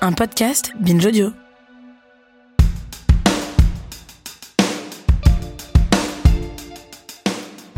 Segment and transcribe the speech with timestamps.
[0.00, 1.32] un podcast Binge Audio.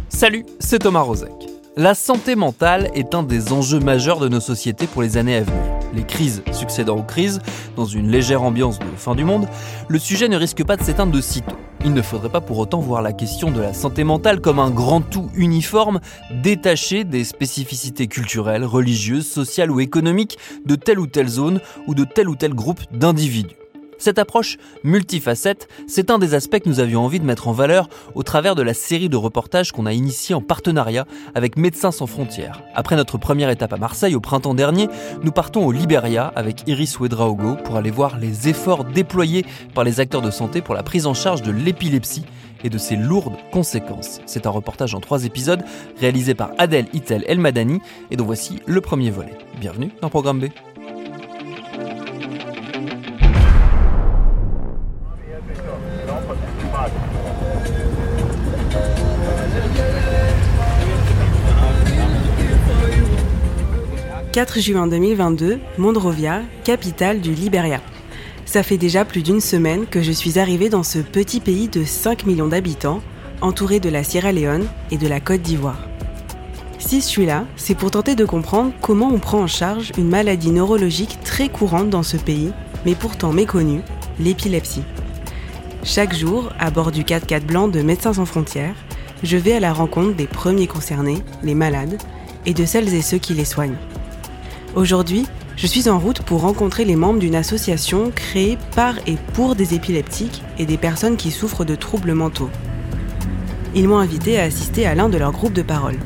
[0.08, 1.30] Salut, c'est Thomas Rozek.
[1.76, 5.42] La santé mentale est un des enjeux majeurs de nos sociétés pour les années à
[5.42, 5.79] venir.
[5.94, 7.40] Les crises succédant aux crises,
[7.76, 9.46] dans une légère ambiance de fin du monde,
[9.88, 11.56] le sujet ne risque pas de s'éteindre de sitôt.
[11.84, 14.70] Il ne faudrait pas pour autant voir la question de la santé mentale comme un
[14.70, 16.00] grand tout uniforme,
[16.42, 22.04] détaché des spécificités culturelles, religieuses, sociales ou économiques de telle ou telle zone ou de
[22.04, 23.59] tel ou tel groupe d'individus.
[24.00, 27.90] Cette approche multifacette, c'est un des aspects que nous avions envie de mettre en valeur
[28.14, 31.04] au travers de la série de reportages qu'on a initié en partenariat
[31.34, 32.62] avec Médecins sans frontières.
[32.74, 34.88] Après notre première étape à Marseille au printemps dernier,
[35.22, 39.44] nous partons au Liberia avec Iris Ouedraogo pour aller voir les efforts déployés
[39.74, 42.24] par les acteurs de santé pour la prise en charge de l'épilepsie
[42.64, 44.20] et de ses lourdes conséquences.
[44.24, 45.62] C'est un reportage en trois épisodes
[45.98, 47.80] réalisé par Adèle Itel Elmadani
[48.10, 49.36] et dont voici le premier volet.
[49.60, 50.46] Bienvenue dans Programme B.
[64.40, 67.78] «4 juin 2022, Monrovia, capitale du Liberia.
[68.46, 71.84] Ça fait déjà plus d'une semaine que je suis arrivée dans ce petit pays de
[71.84, 73.02] 5 millions d'habitants,
[73.42, 75.86] entouré de la Sierra Leone et de la Côte d'Ivoire.
[76.78, 80.08] Si je suis là, c'est pour tenter de comprendre comment on prend en charge une
[80.08, 82.50] maladie neurologique très courante dans ce pays,
[82.86, 83.82] mais pourtant méconnue,
[84.18, 84.84] l'épilepsie.
[85.84, 88.76] Chaque jour, à bord du 4x4 blanc de Médecins sans frontières,
[89.22, 91.98] je vais à la rencontre des premiers concernés, les malades,
[92.46, 93.76] et de celles et ceux qui les soignent.
[94.76, 95.26] Aujourd'hui,
[95.56, 99.74] je suis en route pour rencontrer les membres d'une association créée par et pour des
[99.74, 102.50] épileptiques et des personnes qui souffrent de troubles mentaux.
[103.74, 105.98] Ils m'ont invité à assister à l'un de leurs groupes de parole.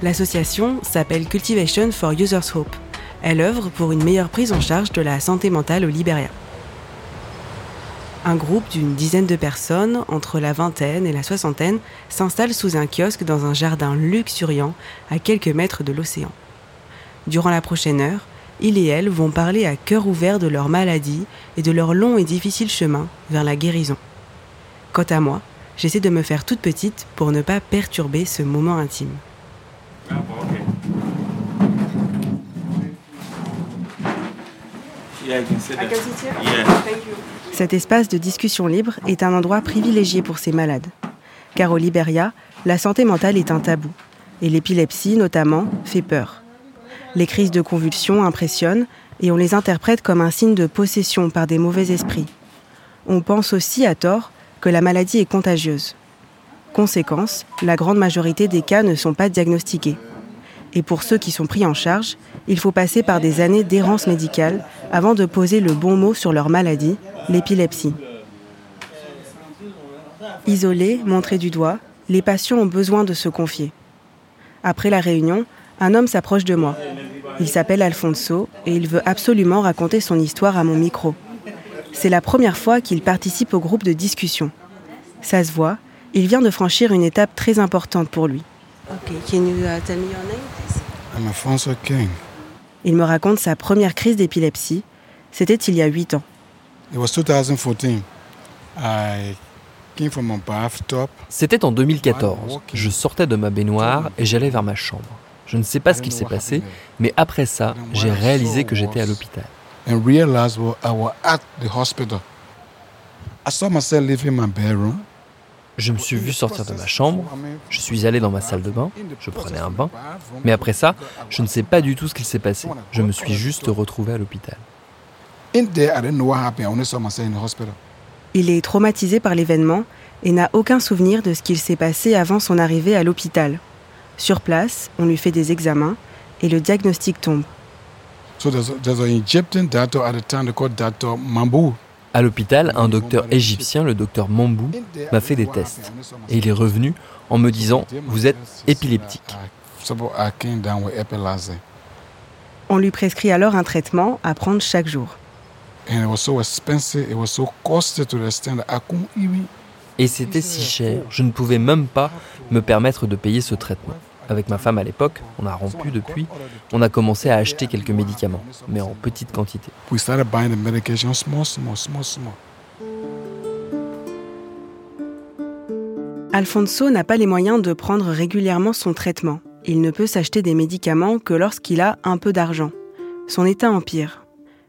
[0.00, 2.76] L'association s'appelle Cultivation for Users Hope.
[3.22, 6.28] Elle œuvre pour une meilleure prise en charge de la santé mentale au Liberia.
[8.24, 12.86] Un groupe d'une dizaine de personnes, entre la vingtaine et la soixantaine, s'installe sous un
[12.86, 14.74] kiosque dans un jardin luxuriant
[15.10, 16.30] à quelques mètres de l'océan.
[17.26, 18.26] Durant la prochaine heure,
[18.60, 21.24] ils et elles vont parler à cœur ouvert de leur maladie
[21.56, 23.96] et de leur long et difficile chemin vers la guérison.
[24.92, 25.40] Quant à moi,
[25.76, 29.16] j'essaie de me faire toute petite pour ne pas perturber ce moment intime.
[37.52, 40.86] Cet espace de discussion libre est un endroit privilégié pour ces malades.
[41.54, 42.32] Car au Liberia,
[42.64, 43.90] la santé mentale est un tabou.
[44.40, 46.42] Et l'épilepsie, notamment, fait peur.
[47.14, 48.86] Les crises de convulsions impressionnent
[49.20, 52.26] et on les interprète comme un signe de possession par des mauvais esprits.
[53.06, 55.94] On pense aussi, à tort, que la maladie est contagieuse.
[56.72, 59.96] Conséquence, la grande majorité des cas ne sont pas diagnostiqués.
[60.74, 62.16] Et pour ceux qui sont pris en charge,
[62.48, 66.32] il faut passer par des années d'errance médicale avant de poser le bon mot sur
[66.32, 66.96] leur maladie,
[67.28, 67.94] l'épilepsie.
[70.46, 71.78] Isolés, montrés du doigt,
[72.08, 73.72] les patients ont besoin de se confier.
[74.64, 75.44] Après la réunion,
[75.80, 76.76] un homme s'approche de moi.
[77.40, 81.14] Il s'appelle Alfonso et il veut absolument raconter son histoire à mon micro.
[81.92, 84.50] C'est la première fois qu'il participe au groupe de discussion.
[85.20, 85.78] Ça se voit,
[86.14, 88.42] il vient de franchir une étape très importante pour lui.
[92.84, 94.82] Il me raconte sa première crise d'épilepsie.
[95.30, 96.22] C'était il y a 8 ans.
[101.28, 102.60] C'était en 2014.
[102.72, 105.04] Je sortais de ma baignoire et j'allais vers ma chambre.
[105.46, 106.62] Je ne sais pas ce qu'il s'est passé,
[106.98, 109.44] mais après ça, j'ai réalisé que j'étais à l'hôpital.
[115.82, 117.24] Je me suis vu sortir de ma chambre,
[117.68, 119.90] je suis allé dans ma salle de bain, je prenais un bain,
[120.44, 120.94] mais après ça,
[121.28, 122.68] je ne sais pas du tout ce qu'il s'est passé.
[122.92, 124.56] Je me suis juste retrouvé à l'hôpital.
[128.34, 129.82] Il est traumatisé par l'événement
[130.22, 133.58] et n'a aucun souvenir de ce qu'il s'est passé avant son arrivée à l'hôpital.
[134.16, 135.96] Sur place, on lui fait des examens
[136.42, 137.42] et le diagnostic tombe.
[142.14, 144.70] À l'hôpital, un docteur égyptien, le docteur Mambou,
[145.12, 145.92] m'a fait des tests.
[146.28, 146.92] Et il est revenu
[147.30, 148.36] en me disant Vous êtes
[148.66, 149.36] épileptique.
[152.68, 155.16] On lui prescrit alors un traitement à prendre chaque jour.
[159.98, 162.10] Et c'était si cher, je ne pouvais même pas
[162.50, 163.94] me permettre de payer ce traitement.
[164.28, 166.26] Avec ma femme à l'époque, on a rompu depuis,
[166.72, 169.70] on a commencé à acheter quelques médicaments, mais en petite quantité.
[176.34, 180.54] Alfonso n'a pas les moyens de prendre régulièrement son traitement Il ne peut s'acheter des
[180.54, 182.70] médicaments que lorsqu'il a un peu d'argent.
[183.28, 184.24] Son état empire.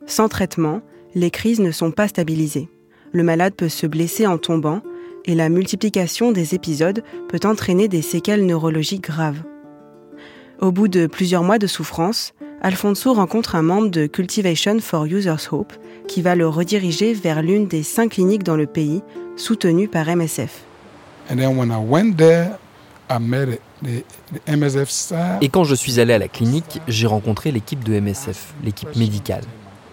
[0.06, 0.82] Sans traitement,
[1.16, 2.68] les crises ne sont pas stabilisées.
[3.14, 4.82] Le malade peut se blesser en tombant
[5.26, 9.44] et la multiplication des épisodes peut entraîner des séquelles neurologiques graves.
[10.60, 15.50] Au bout de plusieurs mois de souffrance, Alfonso rencontre un membre de Cultivation for Users
[15.52, 15.74] Hope
[16.08, 19.02] qui va le rediriger vers l'une des cinq cliniques dans le pays,
[19.36, 20.64] soutenues par MSF.
[25.42, 29.44] Et quand je suis allé à la clinique, j'ai rencontré l'équipe de MSF, l'équipe médicale.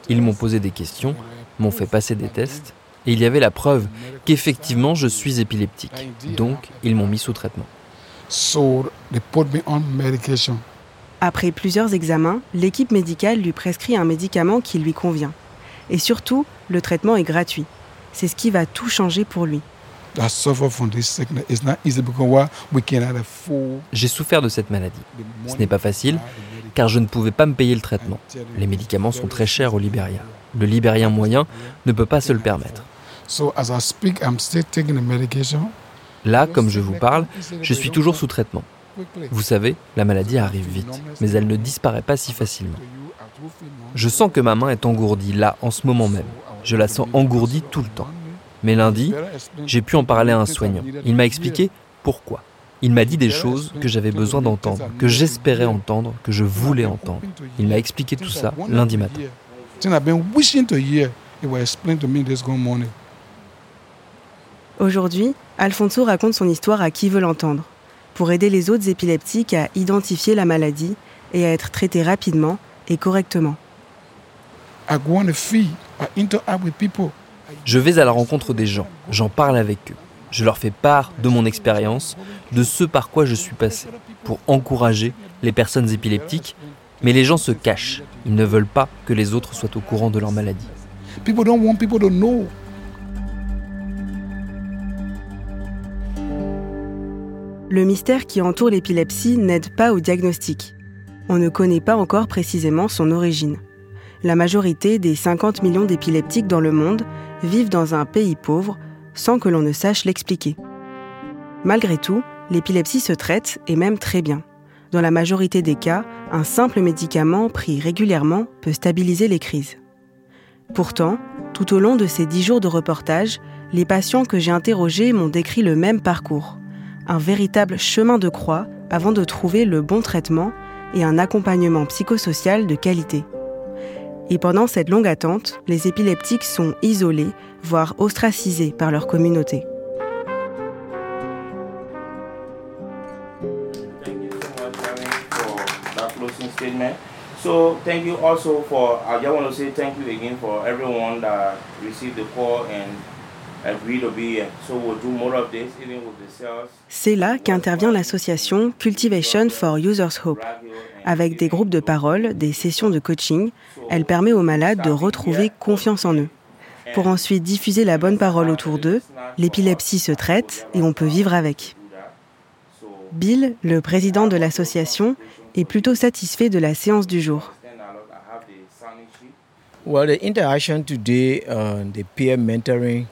[0.09, 1.15] Ils m'ont posé des questions,
[1.59, 2.75] m'ont fait passer des tests,
[3.07, 3.87] et il y avait la preuve
[4.25, 6.13] qu'effectivement je suis épileptique.
[6.37, 7.67] Donc, ils m'ont mis sous traitement.
[11.21, 15.33] Après plusieurs examens, l'équipe médicale lui prescrit un médicament qui lui convient.
[15.91, 17.65] Et surtout, le traitement est gratuit.
[18.13, 19.61] C'est ce qui va tout changer pour lui.
[23.93, 25.01] J'ai souffert de cette maladie.
[25.47, 26.19] Ce n'est pas facile,
[26.75, 28.19] car je ne pouvais pas me payer le traitement.
[28.57, 30.23] Les médicaments sont très chers au Libéria.
[30.59, 31.47] Le Libérien moyen
[31.87, 32.83] ne peut pas se le permettre.
[36.25, 37.27] Là, comme je vous parle,
[37.63, 38.63] je suis toujours sous traitement.
[39.31, 42.79] Vous savez, la maladie arrive vite, mais elle ne disparaît pas si facilement.
[43.95, 46.27] Je sens que ma main est engourdie là, en ce moment même.
[46.65, 48.09] Je la sens engourdie tout le temps.
[48.63, 49.15] Mais lundi,
[49.67, 50.83] j'ai pu en parler à un soignant.
[51.05, 51.71] Il m'a expliqué
[52.03, 52.43] pourquoi.
[52.83, 56.87] Il m'a dit des choses que j'avais besoin d'entendre, que j'espérais entendre, que je voulais
[56.87, 57.21] entendre.
[57.59, 59.21] Il m'a expliqué tout ça lundi matin.
[64.79, 67.65] Aujourd'hui, Alfonso raconte son histoire à qui veut l'entendre,
[68.15, 70.95] pour aider les autres épileptiques à identifier la maladie
[71.33, 73.57] et à être traités rapidement et correctement.
[77.65, 79.97] Je vais à la rencontre des gens, j'en parle avec eux.
[80.31, 82.17] Je leur fais part de mon expérience,
[82.53, 83.89] de ce par quoi je suis passé,
[84.25, 85.13] pour encourager
[85.43, 86.55] les personnes épileptiques,
[87.03, 88.03] mais les gens se cachent.
[88.27, 90.67] Ils ne veulent pas que les autres soient au courant de leur maladie.
[97.73, 100.75] Le mystère qui entoure l'épilepsie n'aide pas au diagnostic.
[101.29, 103.59] On ne connaît pas encore précisément son origine.
[104.23, 107.03] La majorité des 50 millions d'épileptiques dans le monde
[107.43, 108.77] vivent dans un pays pauvre
[109.15, 110.57] sans que l'on ne sache l'expliquer.
[111.65, 114.43] Malgré tout, l'épilepsie se traite et même très bien.
[114.91, 119.79] Dans la majorité des cas, un simple médicament pris régulièrement peut stabiliser les crises.
[120.75, 121.19] Pourtant,
[121.53, 123.41] tout au long de ces dix jours de reportage,
[123.73, 126.61] les patients que j'ai interrogés m'ont décrit le même parcours
[127.11, 130.53] un véritable chemin de croix avant de trouver le bon traitement
[130.95, 133.25] et un accompagnement psychosocial de qualité.
[134.31, 137.31] Et pendant cette longue attente, les épileptiques sont isolés,
[137.65, 139.65] voire ostracisés par leur communauté.
[147.43, 151.23] So thank you also for I just want to say thank you again for everyone
[151.23, 152.91] that received the call and
[156.89, 160.45] c'est là qu'intervient l'association Cultivation for Users Hope.
[161.05, 163.51] Avec des groupes de parole, des sessions de coaching,
[163.91, 166.29] elle permet aux malades de retrouver confiance en eux.
[166.95, 169.03] Pour ensuite diffuser la bonne parole autour d'eux,
[169.39, 171.77] l'épilepsie se traite et on peut vivre avec.
[173.13, 175.17] Bill, le président de l'association,
[175.55, 177.53] est plutôt satisfait de la séance du jour.
[179.87, 183.07] Well, the interaction today, uh, the peer mentoring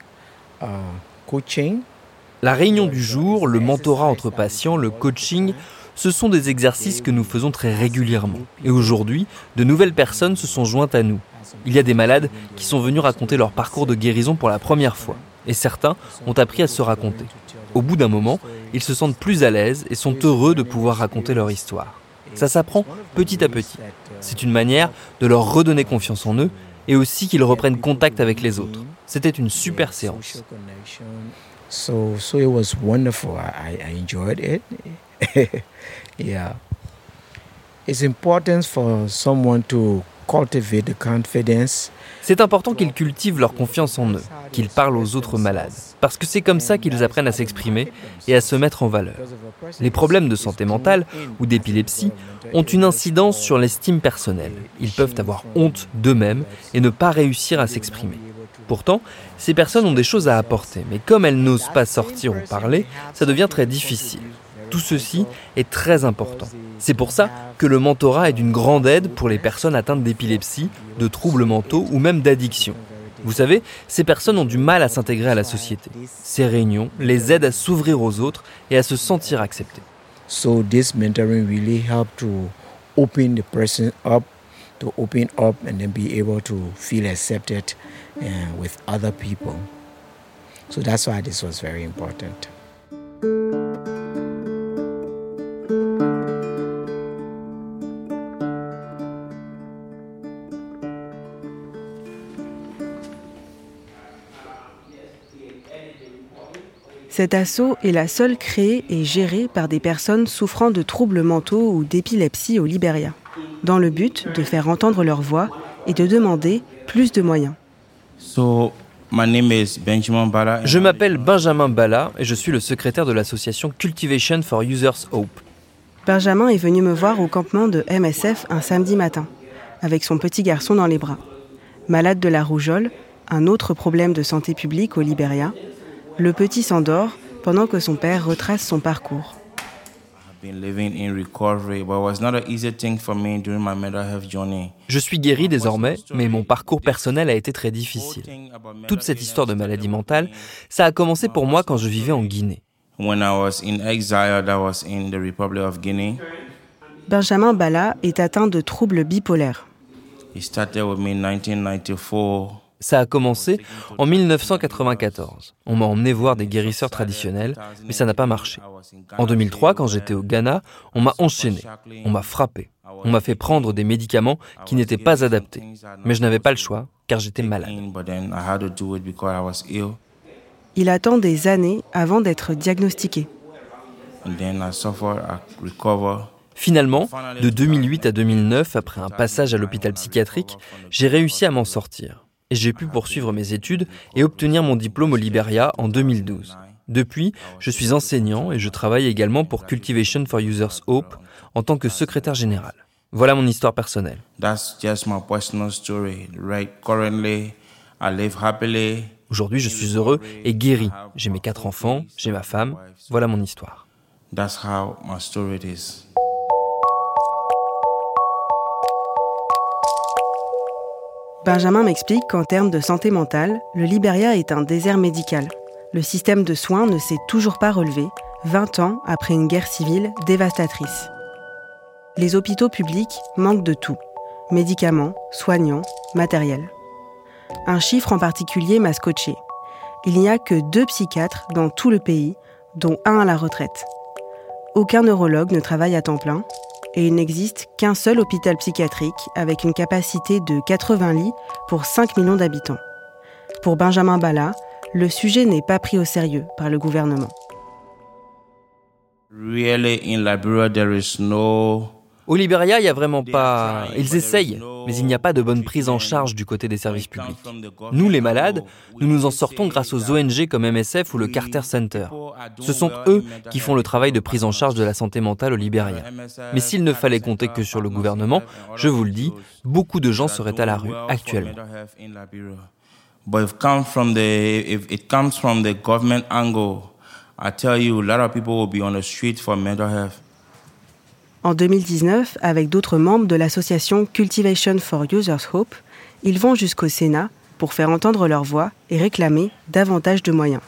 [2.41, 5.53] la réunion du jour, le mentorat entre patients, le coaching,
[5.95, 8.39] ce sont des exercices que nous faisons très régulièrement.
[8.63, 9.27] Et aujourd'hui,
[9.57, 11.19] de nouvelles personnes se sont jointes à nous.
[11.65, 14.59] Il y a des malades qui sont venus raconter leur parcours de guérison pour la
[14.59, 15.15] première fois.
[15.45, 17.25] Et certains ont appris à se raconter.
[17.73, 18.39] Au bout d'un moment,
[18.73, 21.99] ils se sentent plus à l'aise et sont heureux de pouvoir raconter leur histoire.
[22.35, 23.77] Ça s'apprend petit à petit.
[24.21, 26.49] C'est une manière de leur redonner confiance en eux
[26.87, 28.79] et aussi qu'ils reprennent contact avec les autres.
[29.05, 30.43] C'était une super séance.
[37.87, 44.11] It's important for someone to cultivate the confidence c'est important qu'ils cultivent leur confiance en
[44.11, 45.71] eux, qu'ils parlent aux autres malades,
[46.01, 47.91] parce que c'est comme ça qu'ils apprennent à s'exprimer
[48.27, 49.15] et à se mettre en valeur.
[49.79, 51.05] Les problèmes de santé mentale
[51.39, 52.11] ou d'épilepsie
[52.53, 54.53] ont une incidence sur l'estime personnelle.
[54.79, 58.17] Ils peuvent avoir honte d'eux-mêmes et ne pas réussir à s'exprimer.
[58.67, 59.01] Pourtant,
[59.37, 62.85] ces personnes ont des choses à apporter, mais comme elles n'osent pas sortir ou parler,
[63.13, 64.21] ça devient très difficile.
[64.69, 66.47] Tout ceci est très important.
[66.77, 70.69] C'est pour ça que le mentorat est d'une grande aide pour les personnes atteintes d'épilepsie,
[70.99, 72.75] de troubles mentaux ou même d'addiction.
[73.23, 75.89] Vous savez, ces personnes ont du mal à s'intégrer à la société.
[76.23, 79.81] Ces réunions les aident à s'ouvrir aux autres et à se sentir acceptés.
[80.27, 82.49] So this mentoring really helped to
[82.95, 84.23] open the person up,
[84.79, 87.73] to open up and then be able to feel accepted
[88.21, 88.25] uh,
[88.57, 89.55] with other people.
[90.69, 92.47] So that's why this was very important.
[107.19, 111.73] Cet assaut est la seule créée et gérée par des personnes souffrant de troubles mentaux
[111.73, 113.13] ou d'épilepsie au Liberia,
[113.65, 115.49] dans le but de faire entendre leur voix
[115.85, 117.55] et de demander plus de moyens.
[118.17, 118.69] Je
[120.79, 125.41] m'appelle Benjamin Bala et je suis le secrétaire de l'association Cultivation for Users Hope.
[126.07, 129.27] Benjamin est venu me voir au campement de MSF un samedi matin,
[129.81, 131.17] avec son petit garçon dans les bras.
[131.89, 132.91] Malade de la rougeole,
[133.29, 135.51] un autre problème de santé publique au Liberia,
[136.19, 137.11] le petit s'endort
[137.43, 139.35] pendant que son père retrace son parcours.
[144.87, 148.23] Je suis guéri désormais, mais mon parcours personnel a été très difficile.
[148.87, 150.29] Toute cette histoire de maladie mentale,
[150.69, 152.61] ça a commencé pour moi quand je vivais en Guinée.
[157.07, 159.67] Benjamin Bala est atteint de troubles bipolaires.
[162.81, 163.59] Ça a commencé
[163.97, 165.53] en 1994.
[165.65, 167.55] On m'a emmené voir des guérisseurs traditionnels,
[167.85, 168.61] mais ça n'a pas marché.
[169.17, 170.61] En 2003, quand j'étais au Ghana,
[170.93, 171.61] on m'a enchaîné,
[172.05, 172.69] on m'a frappé,
[173.03, 175.61] on m'a fait prendre des médicaments qui n'étaient pas adaptés.
[176.05, 177.69] Mais je n'avais pas le choix, car j'étais malade.
[180.77, 183.27] Il attend des années avant d'être diagnostiqué.
[186.55, 187.09] Finalement,
[187.41, 190.57] de 2008 à 2009, après un passage à l'hôpital psychiatrique,
[190.89, 195.15] j'ai réussi à m'en sortir j'ai pu poursuivre mes études et obtenir mon diplôme au
[195.15, 196.57] Liberia en 2012.
[196.87, 201.15] Depuis, je suis enseignant et je travaille également pour Cultivation for Users Hope
[201.53, 202.73] en tant que secrétaire général.
[203.11, 204.17] Voilà mon histoire personnelle.
[209.29, 210.89] Aujourd'hui, je suis heureux et guéri.
[211.15, 212.75] J'ai mes quatre enfants, j'ai ma femme.
[213.09, 213.87] Voilà mon histoire.
[221.45, 225.47] Benjamin m'explique qu'en termes de santé mentale, le Liberia est un désert médical.
[225.93, 228.05] Le système de soins ne s'est toujours pas relevé,
[228.43, 231.09] 20 ans après une guerre civile dévastatrice.
[232.17, 233.95] Les hôpitaux publics manquent de tout
[234.51, 235.83] médicaments, soignants,
[236.15, 236.69] matériel.
[237.67, 239.35] Un chiffre en particulier m'a scotché.
[240.05, 242.35] Il n'y a que deux psychiatres dans tout le pays,
[242.75, 243.85] dont un à la retraite.
[244.75, 246.43] Aucun neurologue ne travaille à temps plein
[246.99, 251.31] et il n'existe qu'un seul hôpital psychiatrique avec une capacité de 80 lits
[251.69, 252.77] pour 5 millions d'habitants.
[253.63, 254.51] Pour Benjamin Bala,
[254.93, 257.29] le sujet n'est pas pris au sérieux par le gouvernement.
[262.29, 263.87] Au Liberia, il n'y a vraiment pas...
[263.97, 266.77] Ils essayent, mais il n'y a pas de bonne prise en charge du côté des
[266.77, 267.35] services publics.
[267.91, 268.63] Nous, les malades,
[268.99, 272.05] nous nous en sortons grâce aux ONG comme MSF ou le Carter Center.
[272.59, 275.53] Ce sont eux qui font le travail de prise en charge de la santé mentale
[275.53, 276.03] au Liberia.
[276.53, 278.43] Mais s'il ne fallait compter que sur le gouvernement,
[278.75, 279.33] je vous le dis,
[279.65, 281.55] beaucoup de gens seraient à la rue actuellement.
[283.25, 286.83] But if comes from the if it comes from the government angle,
[287.37, 290.21] I tell you, a lot of people will be on the street for mental health.
[291.41, 295.73] En 2019, avec d'autres membres de l'association Cultivation for Users Hope,
[296.23, 300.61] ils vont jusqu'au Sénat pour faire entendre leur voix et réclamer davantage de moyens.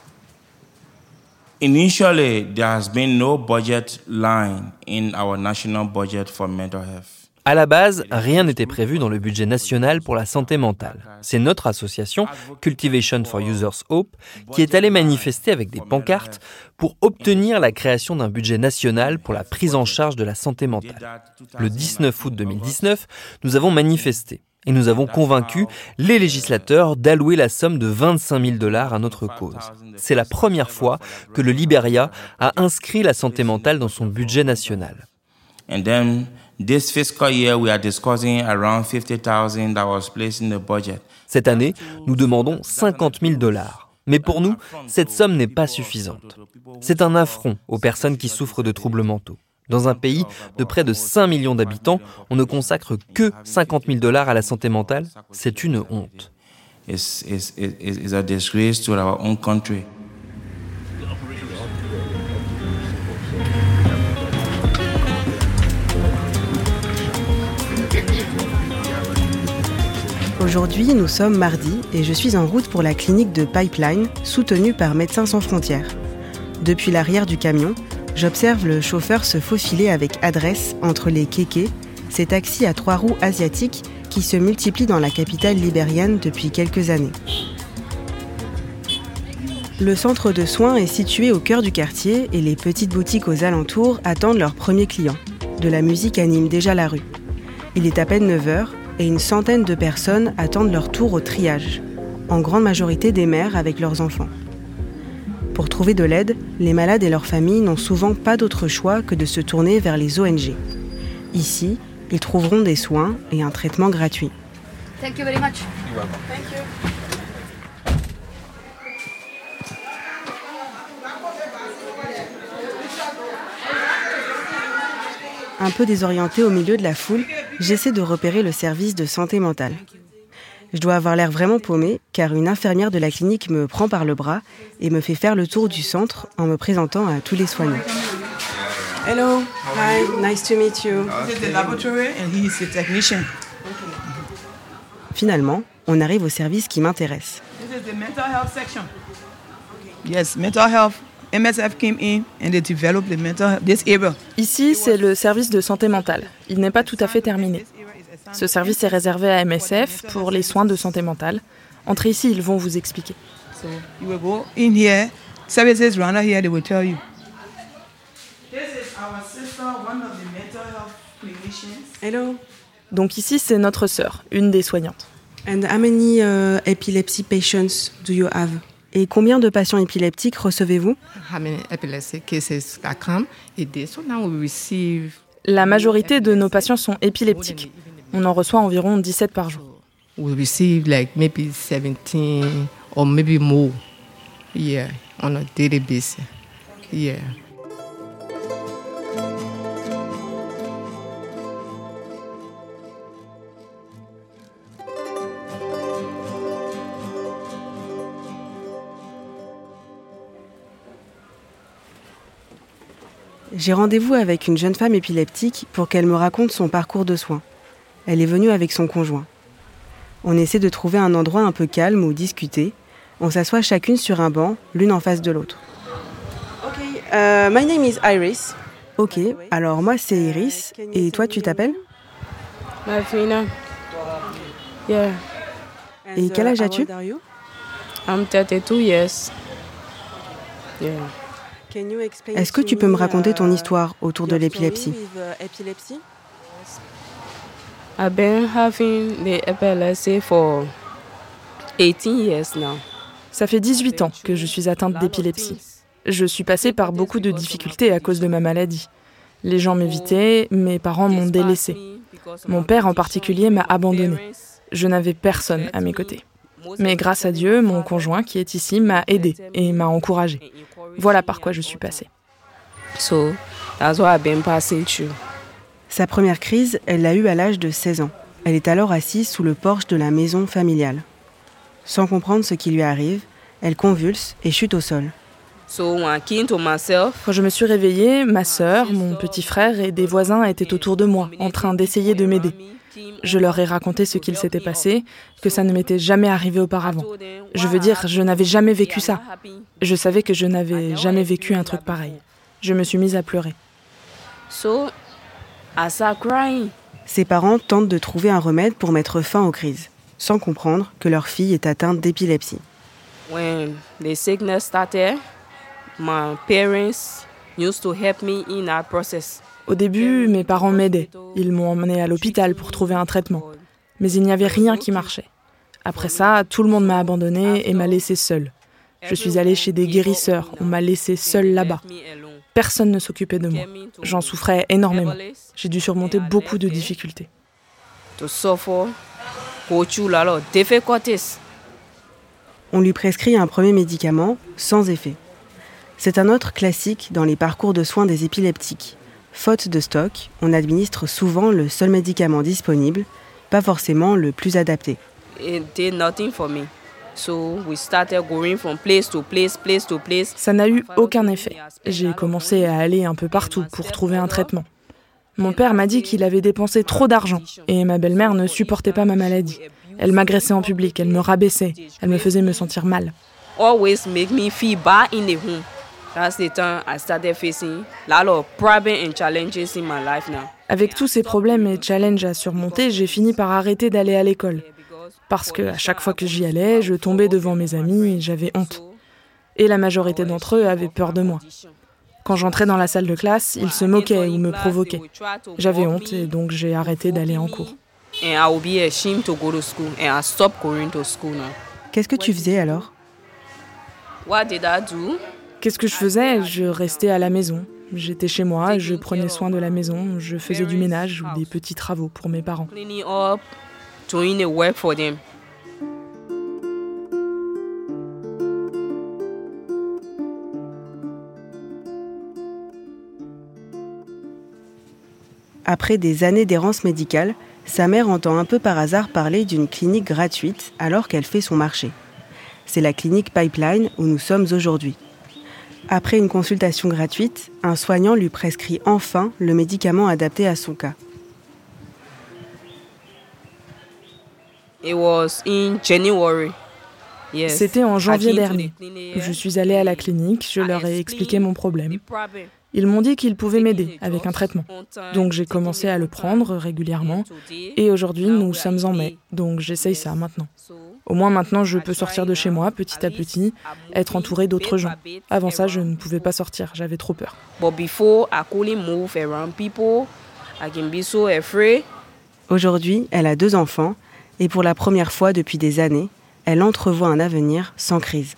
[1.59, 7.21] Initially, there has been no budget line in our national budget for mental health.
[7.43, 10.99] À la base, rien n'était prévu dans le budget national pour la santé mentale.
[11.23, 12.27] C'est notre association,
[12.61, 14.15] Cultivation for Users Hope,
[14.51, 16.39] qui est allée manifester avec des pancartes
[16.81, 20.65] pour obtenir la création d'un budget national pour la prise en charge de la santé
[20.65, 21.21] mentale.
[21.59, 23.05] Le 19 août 2019,
[23.43, 25.67] nous avons manifesté et nous avons convaincu
[26.00, 29.71] les législateurs d'allouer la somme de 25 000 dollars à notre cause.
[29.95, 30.97] C'est la première fois
[31.35, 32.09] que le Liberia
[32.39, 35.05] a inscrit la santé mentale dans son budget national.
[41.27, 41.73] Cette année,
[42.07, 43.90] nous demandons 50 000 dollars.
[44.08, 44.55] Mais pour nous,
[44.88, 46.38] cette somme n'est pas suffisante.
[46.81, 49.38] C'est un affront aux personnes qui souffrent de troubles mentaux.
[49.70, 50.25] Dans un pays
[50.58, 54.41] de près de 5 millions d'habitants, on ne consacre que 50 000 dollars à la
[54.41, 55.08] santé mentale.
[55.31, 56.31] C'est une honte.
[70.51, 74.74] Aujourd'hui, nous sommes mardi et je suis en route pour la clinique de Pipeline, soutenue
[74.74, 75.88] par Médecins sans frontières.
[76.65, 77.74] Depuis l'arrière du camion,
[78.17, 81.70] J'observe le chauffeur se faufiler avec adresse entre les kékés,
[82.10, 86.89] ces taxis à trois roues asiatiques qui se multiplient dans la capitale libérienne depuis quelques
[86.89, 87.13] années.
[89.79, 93.46] Le centre de soins est situé au cœur du quartier et les petites boutiques aux
[93.46, 95.17] alentours attendent leurs premiers clients.
[95.62, 97.03] De la musique anime déjà la rue.
[97.77, 101.20] Il est à peine 9 heures et une centaine de personnes attendent leur tour au
[101.20, 101.81] triage,
[102.29, 104.29] en grande majorité des mères avec leurs enfants.
[105.55, 109.15] Pour trouver de l'aide, les malades et leurs familles n'ont souvent pas d'autre choix que
[109.15, 110.53] de se tourner vers les ONG.
[111.34, 111.79] Ici,
[112.12, 114.29] ils trouveront des soins et un traitement gratuit.
[115.01, 115.63] Thank you very much.
[125.60, 127.24] Un peu désorientée au milieu de la foule,
[127.62, 129.74] j'essaie de repérer le service de santé mentale.
[130.74, 134.06] Je dois avoir l'air vraiment paumé car une infirmière de la clinique me prend par
[134.06, 134.41] le bras
[134.80, 137.84] et me fait faire le tour du centre en me présentant à tous les soignants.
[139.08, 139.41] Hello,
[139.75, 141.06] hi, nice to meet you.
[145.13, 147.41] Finalement, on arrive au service qui m'intéresse.
[150.06, 150.94] Yes, mental health.
[151.33, 154.13] MSF came in and they developed the mental this area.
[154.38, 156.23] Ici, c'est le service de santé mentale.
[156.50, 157.65] Il n'est pas tout à fait terminé.
[158.33, 161.41] Ce service est réservé à MSF pour les soins de santé mentale.
[161.85, 163.15] Entrez ici, ils vont vous expliquer.
[163.61, 163.67] So
[164.01, 165.09] you will go in here,
[165.47, 166.97] services around here, they will tell you.
[168.51, 171.85] This is our sister, one of the mental health clinicians.
[172.01, 172.35] Hello.
[172.91, 175.07] Donc ici, c'est notre sœur, une des soignantes.
[175.47, 178.50] And how many uh, epilepsy patients do you have?
[178.93, 180.98] Et combien de patients épileptiques recevez-vous
[185.45, 187.71] La majorité de nos patients sont épileptiques.
[188.13, 189.63] On en reçoit environ 17 par jour.
[213.62, 217.43] J'ai rendez-vous avec une jeune femme épileptique pour qu'elle me raconte son parcours de soins.
[218.08, 219.28] Elle est venue avec son conjoint.
[220.24, 222.74] On essaie de trouver un endroit un peu calme où discuter.
[223.19, 225.60] On s'assoit chacune sur un banc, l'une en face de l'autre.
[226.65, 226.80] Ok,
[227.13, 228.56] uh, my name is Iris.
[228.97, 229.19] Ok,
[229.52, 230.74] alors moi c'est Iris.
[230.80, 231.76] Et toi tu t'appelles?
[232.88, 233.43] Martina.
[234.89, 235.12] Yeah,
[236.17, 236.88] Et quel âge as-tu?
[238.08, 239.30] I'm 32 years.
[240.82, 240.93] Yeah.
[241.75, 244.93] Est-ce que tu peux me raconter ton histoire autour de l'épilepsie
[247.99, 250.65] I've been having the epilepsy for
[251.77, 252.77] 18 years now.
[253.31, 255.57] Ça fait 18 ans que je suis atteinte d'épilepsie.
[256.05, 258.88] Je suis passée par beaucoup de difficultés à cause de ma maladie.
[259.43, 261.77] Les gens m'évitaient, mes parents m'ont délaissée.
[262.47, 264.31] Mon père en particulier m'a abandonnée.
[264.71, 266.23] Je n'avais personne à mes côtés.
[266.80, 270.52] Mais grâce à Dieu, mon conjoint qui est ici m'a aidée et m'a encouragée.
[270.97, 272.08] Voilà par quoi je suis passée.
[272.97, 273.32] So
[273.80, 275.12] that's what I've been passing through.
[275.89, 278.10] Sa première crise, elle l'a eue à l'âge de 16 ans.
[278.45, 281.04] Elle est alors assise sous le porche de la maison familiale.
[281.86, 283.21] Sans comprendre ce qui lui arrive,
[283.62, 285.12] elle convulse et chute au sol.
[285.78, 290.97] Quand je me suis réveillée, ma sœur, mon petit frère et des voisins étaient autour
[290.97, 292.54] de moi, en train d'essayer de m'aider.
[293.23, 295.04] Je leur ai raconté ce qu'il s'était passé,
[295.41, 297.04] que ça ne m'était jamais arrivé auparavant.
[297.56, 299.21] Je veux dire, je n'avais jamais vécu ça.
[299.82, 302.13] Je savais que je n'avais jamais vécu un truc pareil.
[302.62, 303.54] Je me suis mise à pleurer.
[307.06, 311.10] Ses parents tentent de trouver un remède pour mettre fin aux crises, sans comprendre que
[311.10, 312.60] leur fille est atteinte d'épilepsie.
[313.32, 315.17] When the sickness started,
[315.97, 317.25] my parents
[317.58, 319.41] used to help me in that process.
[319.71, 321.10] Au début, mes parents m'aidaient.
[321.38, 323.43] Ils m'ont emmenée à l'hôpital pour trouver un traitement.
[324.01, 325.29] Mais il n'y avait rien qui marchait.
[325.86, 328.51] Après ça, tout le monde m'a abandonnée et m'a laissée seule.
[329.01, 330.51] Je suis allée chez des guérisseurs.
[330.60, 331.79] On m'a laissée seule là-bas.
[332.53, 333.63] Personne ne s'occupait de moi.
[334.03, 335.13] J'en souffrais énormément.
[335.55, 337.29] J'ai dû surmonter beaucoup de difficultés.
[342.73, 345.13] On lui prescrit un premier médicament sans effet.
[345.97, 348.97] C'est un autre classique dans les parcours de soins des épileptiques.
[349.34, 353.06] Faute de stock, on administre souvent le seul médicament disponible,
[353.50, 354.98] pas forcément le plus adapté.
[355.39, 356.65] It did nothing for me.
[357.15, 360.34] So we started going from place to place, place to place.
[360.36, 361.58] Ça n'a eu aucun effet.
[361.86, 364.63] J'ai commencé à aller un peu partout pour trouver un traitement.
[365.38, 369.06] Mon père m'a dit qu'il avait dépensé trop d'argent et ma belle-mère ne supportait pas
[369.06, 369.60] ma maladie.
[369.98, 373.13] Elle m'agressait en public, elle me rabaissait, elle me faisait me sentir mal.
[373.60, 375.63] Always make me feel bad in the home.
[376.13, 380.28] That's the time I started facing a lot of problems and challenges in my life
[380.30, 380.50] now.
[380.67, 384.62] Avec tous ces problèmes et challenges à surmonter, j'ai fini par arrêter d'aller à l'école.
[385.30, 388.52] Parce que à chaque fois que j'y allais, je tombais devant mes amis et j'avais
[388.56, 388.84] honte.
[389.56, 391.39] Et la majorité d'entre eux avaient peur de moi.
[392.26, 395.02] Quand j'entrais dans la salle de classe, ils se moquaient ou me provoquaient.
[395.58, 397.74] J'avais honte et donc j'ai arrêté d'aller en cours.
[401.91, 402.91] Qu'est-ce que tu faisais alors?
[404.28, 405.17] What did I do?
[405.62, 406.41] Qu'est-ce que je faisais?
[406.41, 407.63] Je restais à la maison.
[407.93, 411.45] J'étais chez moi, je prenais soin de la maison, je faisais du ménage ou des
[411.45, 412.67] petits travaux pour mes parents.
[425.65, 430.06] Après des années d'errance médicale, sa mère entend un peu par hasard parler d'une clinique
[430.06, 431.91] gratuite alors qu'elle fait son marché.
[432.65, 434.95] C'est la clinique Pipeline où nous sommes aujourd'hui.
[435.93, 440.93] Après une consultation gratuite, un soignant lui prescrit enfin le médicament adapté à son cas.
[444.82, 446.51] It was in January.
[447.34, 447.58] Yes.
[447.58, 448.69] C'était en I janvier dernier.
[448.69, 451.99] the clinic, Je suis allée à la clinique, je I leur ai expliqué mon problème.
[452.73, 454.63] Ils m'ont dit qu'ils pouvaient m'aider avec un traitement.
[455.13, 457.25] Donc j'ai commencé à le prendre régulièrement
[457.75, 460.47] et aujourd'hui nous sommes en mai, donc j'essaye ça maintenant.
[461.05, 463.53] Au moins maintenant je peux sortir de chez moi petit à petit,
[463.93, 464.93] être entourée d'autres gens.
[465.29, 467.35] Avant ça je ne pouvais pas sortir, j'avais trop peur.
[467.59, 470.07] But before I couldn't move around people,
[470.61, 471.83] I can be so afraid.
[472.49, 473.95] Aujourd'hui, elle a deux enfants
[474.39, 476.09] et pour la première fois depuis des années,
[476.45, 478.35] elle entrevoit un avenir sans crise.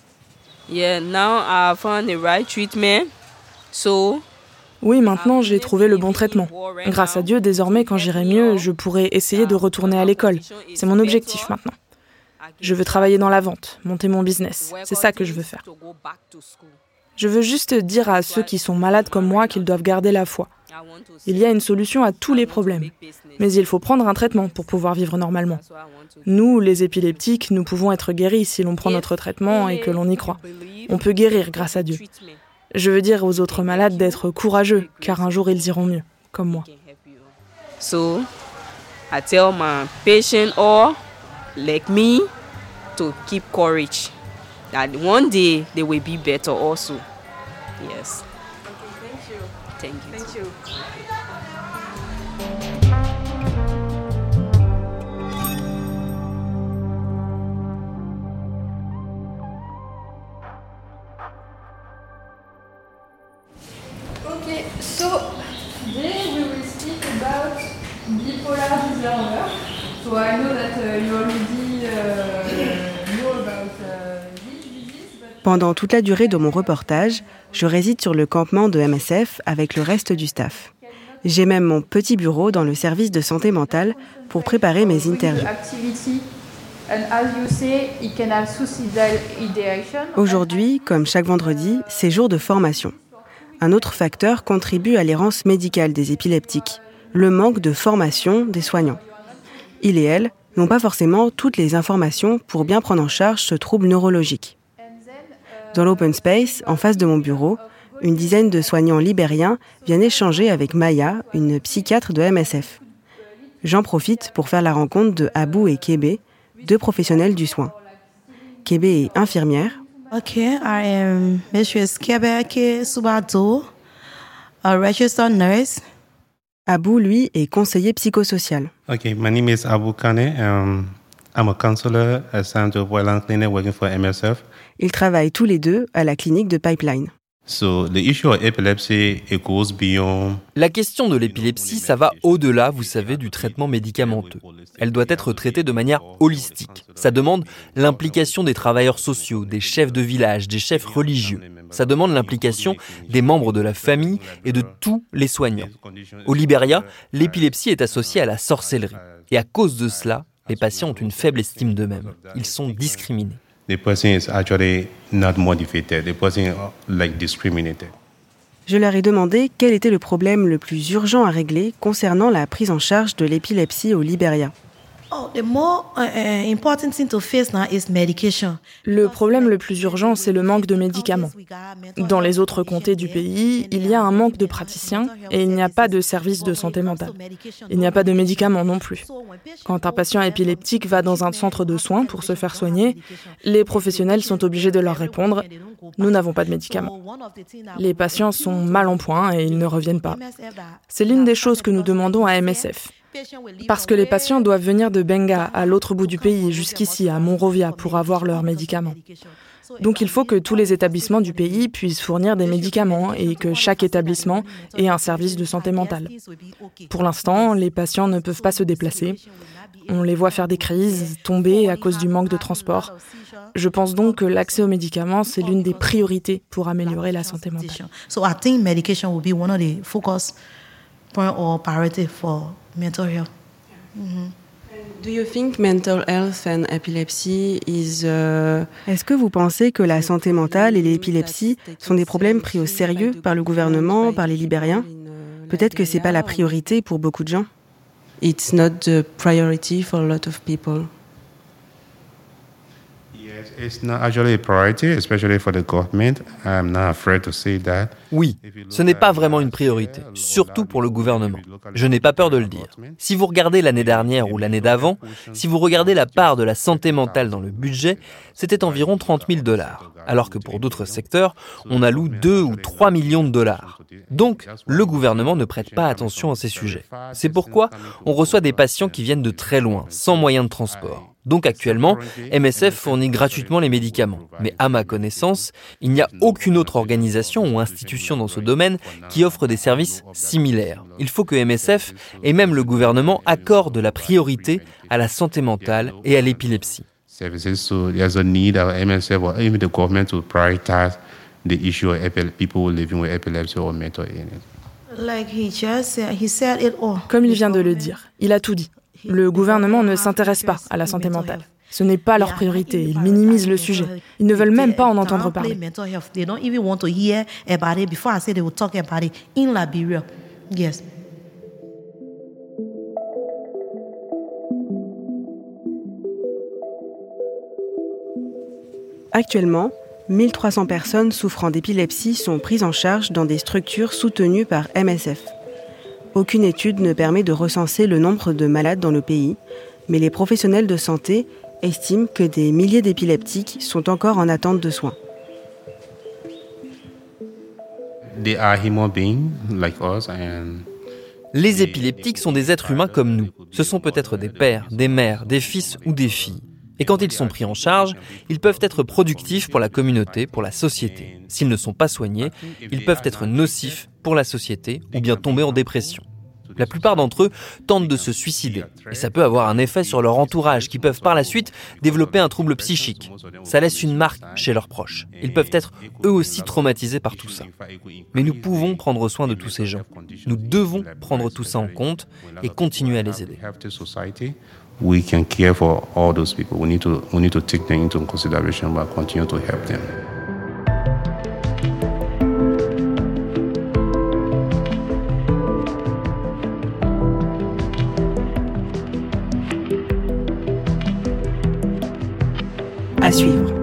[4.82, 6.48] Oui, maintenant j'ai trouvé le bon traitement.
[6.86, 10.40] Grâce à Dieu, désormais quand j'irai mieux, je pourrai essayer de retourner à l'école.
[10.74, 11.72] C'est mon objectif maintenant.
[12.60, 14.72] Je veux travailler dans la vente, monter mon business.
[14.84, 15.62] C'est ça que je veux faire.
[17.16, 20.26] Je veux juste dire à ceux qui sont malades comme moi qu'ils doivent garder la
[20.26, 20.48] foi.
[21.26, 22.90] Il y a une solution à tous les problèmes.
[23.38, 25.60] Mais il faut prendre un traitement pour pouvoir vivre normalement.
[26.26, 30.08] Nous, les épileptiques, nous pouvons être guéris si l'on prend notre traitement et que l'on
[30.10, 30.38] y croit.
[30.88, 31.98] On peut guérir grâce à Dieu.
[32.74, 36.02] Je veux dire aux autres malades d'être courageux, car un jour ils iront mieux,
[36.32, 36.64] comme moi.
[37.78, 38.20] So
[39.12, 40.50] I tell my patient
[41.56, 42.20] like me
[42.98, 44.10] to keep courage.
[44.72, 47.00] That one day they will be better also.
[47.80, 48.24] Yes.
[49.78, 50.12] Thank you.
[50.12, 50.52] Thank you.
[50.62, 51.03] Okay,
[75.54, 79.76] Pendant toute la durée de mon reportage, je réside sur le campement de MSF avec
[79.76, 80.74] le reste du staff.
[81.24, 83.94] J'ai même mon petit bureau dans le service de santé mentale
[84.28, 85.46] pour préparer mes interviews.
[90.16, 92.92] Aujourd'hui, comme chaque vendredi, c'est jour de formation.
[93.60, 96.80] Un autre facteur contribue à l'errance médicale des épileptiques,
[97.12, 98.98] le manque de formation des soignants.
[99.82, 103.54] Il et elle n'ont pas forcément toutes les informations pour bien prendre en charge ce
[103.54, 104.58] trouble neurologique.
[105.74, 107.58] Dans l'open space, en face de mon bureau,
[108.02, 112.80] une dizaine de soignants libériens viennent échanger avec Maya, une psychiatre de MSF.
[113.64, 116.20] J'en profite pour faire la rencontre de Abou et Kébé,
[116.66, 117.72] deux professionnels du soin.
[118.64, 119.70] Kébé est infirmière,
[120.12, 123.64] Okay, I am Mistress Kebeke Subato,
[124.62, 125.80] a registered nurse.
[126.68, 128.70] Abou, lui, est conseiller psychosocial.
[128.88, 130.36] Okay, my name is Abu Kane.
[130.38, 130.86] Um,
[131.34, 134.36] I'm a counselor assigned to Violence Clinic working for MSF.
[134.78, 137.08] Ils travaillent tous les deux à la clinique de Pipeline.
[137.46, 142.70] So the issue of epilepsy, it goes beyond La question de l'épilepsie, ça va au-delà,
[142.70, 144.40] vous savez, du traitement médicamenteux.
[144.78, 146.86] Elle doit être traitée de manière holistique.
[146.94, 147.44] Ça demande
[147.76, 151.40] l'implication des travailleurs sociaux, des chefs de village, des chefs religieux.
[151.70, 152.76] Ça demande l'implication
[153.10, 155.68] des membres de la famille et de tous les soignants.
[156.26, 156.82] Au Libéria,
[157.12, 158.96] l'épilepsie est associée à la sorcellerie.
[159.30, 162.14] Et à cause de cela, les patients ont une faible estime d'eux-mêmes.
[162.36, 163.36] Ils sont discriminés.
[167.18, 167.88] Discriminated.
[168.66, 172.46] Je leur ai demandé quel était le problème le plus urgent à régler concernant la
[172.46, 174.52] prise en charge de l'épilepsie au Libéria.
[178.84, 181.30] Le problème le plus urgent, c'est le manque de médicaments.
[181.96, 185.50] Dans les autres comtés du pays, il y a un manque de praticiens et il
[185.50, 187.12] n'y a pas de service de santé mentale.
[187.70, 189.04] Il n'y a pas de médicaments non plus.
[189.64, 192.96] Quand un patient épileptique va dans un centre de soins pour se faire soigner,
[193.44, 195.44] les professionnels sont obligés de leur répondre
[195.98, 197.00] Nous n'avons pas de médicaments.
[197.78, 200.16] Les patients sont mal en point et ils ne reviennent pas.
[200.88, 202.88] C'est l'une des choses que nous demandons à MSF.
[203.68, 207.18] Parce que les patients doivent venir de Benga, à l'autre bout du pays, jusqu'ici, à
[207.18, 208.94] Monrovia, pour avoir leurs médicaments.
[209.80, 213.54] Donc il faut que tous les établissements du pays puissent fournir des médicaments et que
[213.54, 214.42] chaque établissement
[214.76, 216.08] ait un service de santé mentale.
[216.90, 219.16] Pour l'instant, les patients ne peuvent pas se déplacer.
[219.88, 222.92] On les voit faire des crises, tomber à cause du manque de transport.
[223.54, 227.50] Je pense donc que l'accès aux médicaments, c'est l'une des priorités pour améliorer la santé
[227.50, 227.88] mentale.
[231.14, 233.30] Point or priority for mental health.
[235.02, 240.02] Do you think mental health and epilepsy is uh, Est-ce que vous pensez que la
[240.02, 244.36] santé mentale et l'épilepsie sont des problèmes pris au sérieux par le gouvernement, par les
[244.36, 244.84] Libériens?
[245.48, 247.44] Peut-être que c'est pas la priorité pour beaucoup de gens?
[248.22, 250.56] It's not the priority for a lot of people.
[250.56, 250.72] It's not actually a priority, especially for the government.
[250.72, 253.03] I'm not afraid to say that.
[258.12, 258.36] Oui,
[258.68, 261.38] ce n'est pas vraiment une priorité, surtout pour le gouvernement.
[261.74, 262.66] Je n'ai pas peur de le dire.
[262.98, 264.98] Si vous regardez l'année dernière ou l'année d'avant,
[265.32, 267.98] si vous regardez la part de la santé mentale dans le budget,
[268.34, 271.34] c'était environ 30 000 dollars, alors que pour d'autres secteurs,
[271.68, 273.80] on alloue 2 ou 3 millions de dollars.
[274.10, 276.84] Donc, le gouvernement ne prête pas attention à ces sujets.
[277.12, 277.70] C'est pourquoi
[278.06, 281.13] on reçoit des patients qui viennent de très loin, sans moyen de transport.
[281.26, 281.96] Donc actuellement,
[282.32, 284.28] MSF fournit gratuitement les médicaments.
[284.40, 288.78] Mais à ma connaissance, il n'y a aucune autre organisation ou institution dans ce domaine
[289.08, 290.84] qui offre des services similaires.
[290.98, 294.60] Il faut que MSF et même le gouvernement accordent la priorité
[294.90, 296.84] à la santé mentale et à l'épilepsie.
[297.06, 300.98] Services, so there's a need of MSF or even the government to prioritize
[301.46, 304.42] the issue of epil- people living with epilepsy or mental illness.
[304.98, 306.98] Like he just said, he said it all.
[307.08, 308.70] Comme il vient de le dire, il a tout dit.
[309.06, 311.40] Le gouvernement ne s'intéresse pas à la santé mentale.
[311.70, 312.82] Ce n'est pas leur priorité.
[312.84, 313.84] Ils minimisent le sujet.
[314.20, 315.56] Ils ne veulent même pas en entendre parler.
[315.56, 316.10] Mental health.
[316.12, 317.90] They don't even want to hear about it.
[317.90, 320.04] Before I say they will talk about it in Liberia.
[320.50, 320.82] Yes.
[329.10, 329.70] Actuellement,
[330.08, 335.24] 1300 personnes souffrant d'épilepsie sont prises en charge dans des structures soutenues par MSF.
[336.14, 339.36] Aucune étude ne permet de recenser le nombre de malades dans le pays,
[339.88, 341.26] mais les professionnels de santé
[341.62, 344.94] estiment que des milliers d'épileptiques sont encore en attente de soins.
[351.34, 353.30] Les épileptiques sont des êtres humains comme nous.
[353.50, 356.40] Ce sont peut-être des pères, des mères, des fils ou des filles.
[356.78, 357.94] Et quand ils sont pris en charge,
[358.28, 361.20] ils peuvent être productifs pour la communauté, pour la société.
[361.28, 362.30] S'ils ne sont pas soignés,
[362.70, 366.02] ils peuvent être nocifs pour la société ou bien tomber en dépression.
[366.56, 367.30] La plupart d'entre eux
[367.66, 371.00] tentent de se suicider et ça peut avoir un effet sur leur entourage qui peuvent
[371.00, 373.10] par la suite développer un trouble psychique.
[373.42, 375.06] Ça laisse une marque chez leurs proches.
[375.22, 375.72] Ils peuvent être
[376.04, 377.44] eux aussi traumatisés par tout ça.
[378.14, 379.82] Mais nous pouvons prendre soin de tous ces gens.
[380.26, 382.06] Nous devons prendre tout ça en compte
[382.42, 383.38] et continuer à les aider.
[384.80, 386.58] We can care for all those people.
[386.58, 389.80] We need to we need to take them into consideration, but continue to help them.
[403.00, 403.53] À suivre.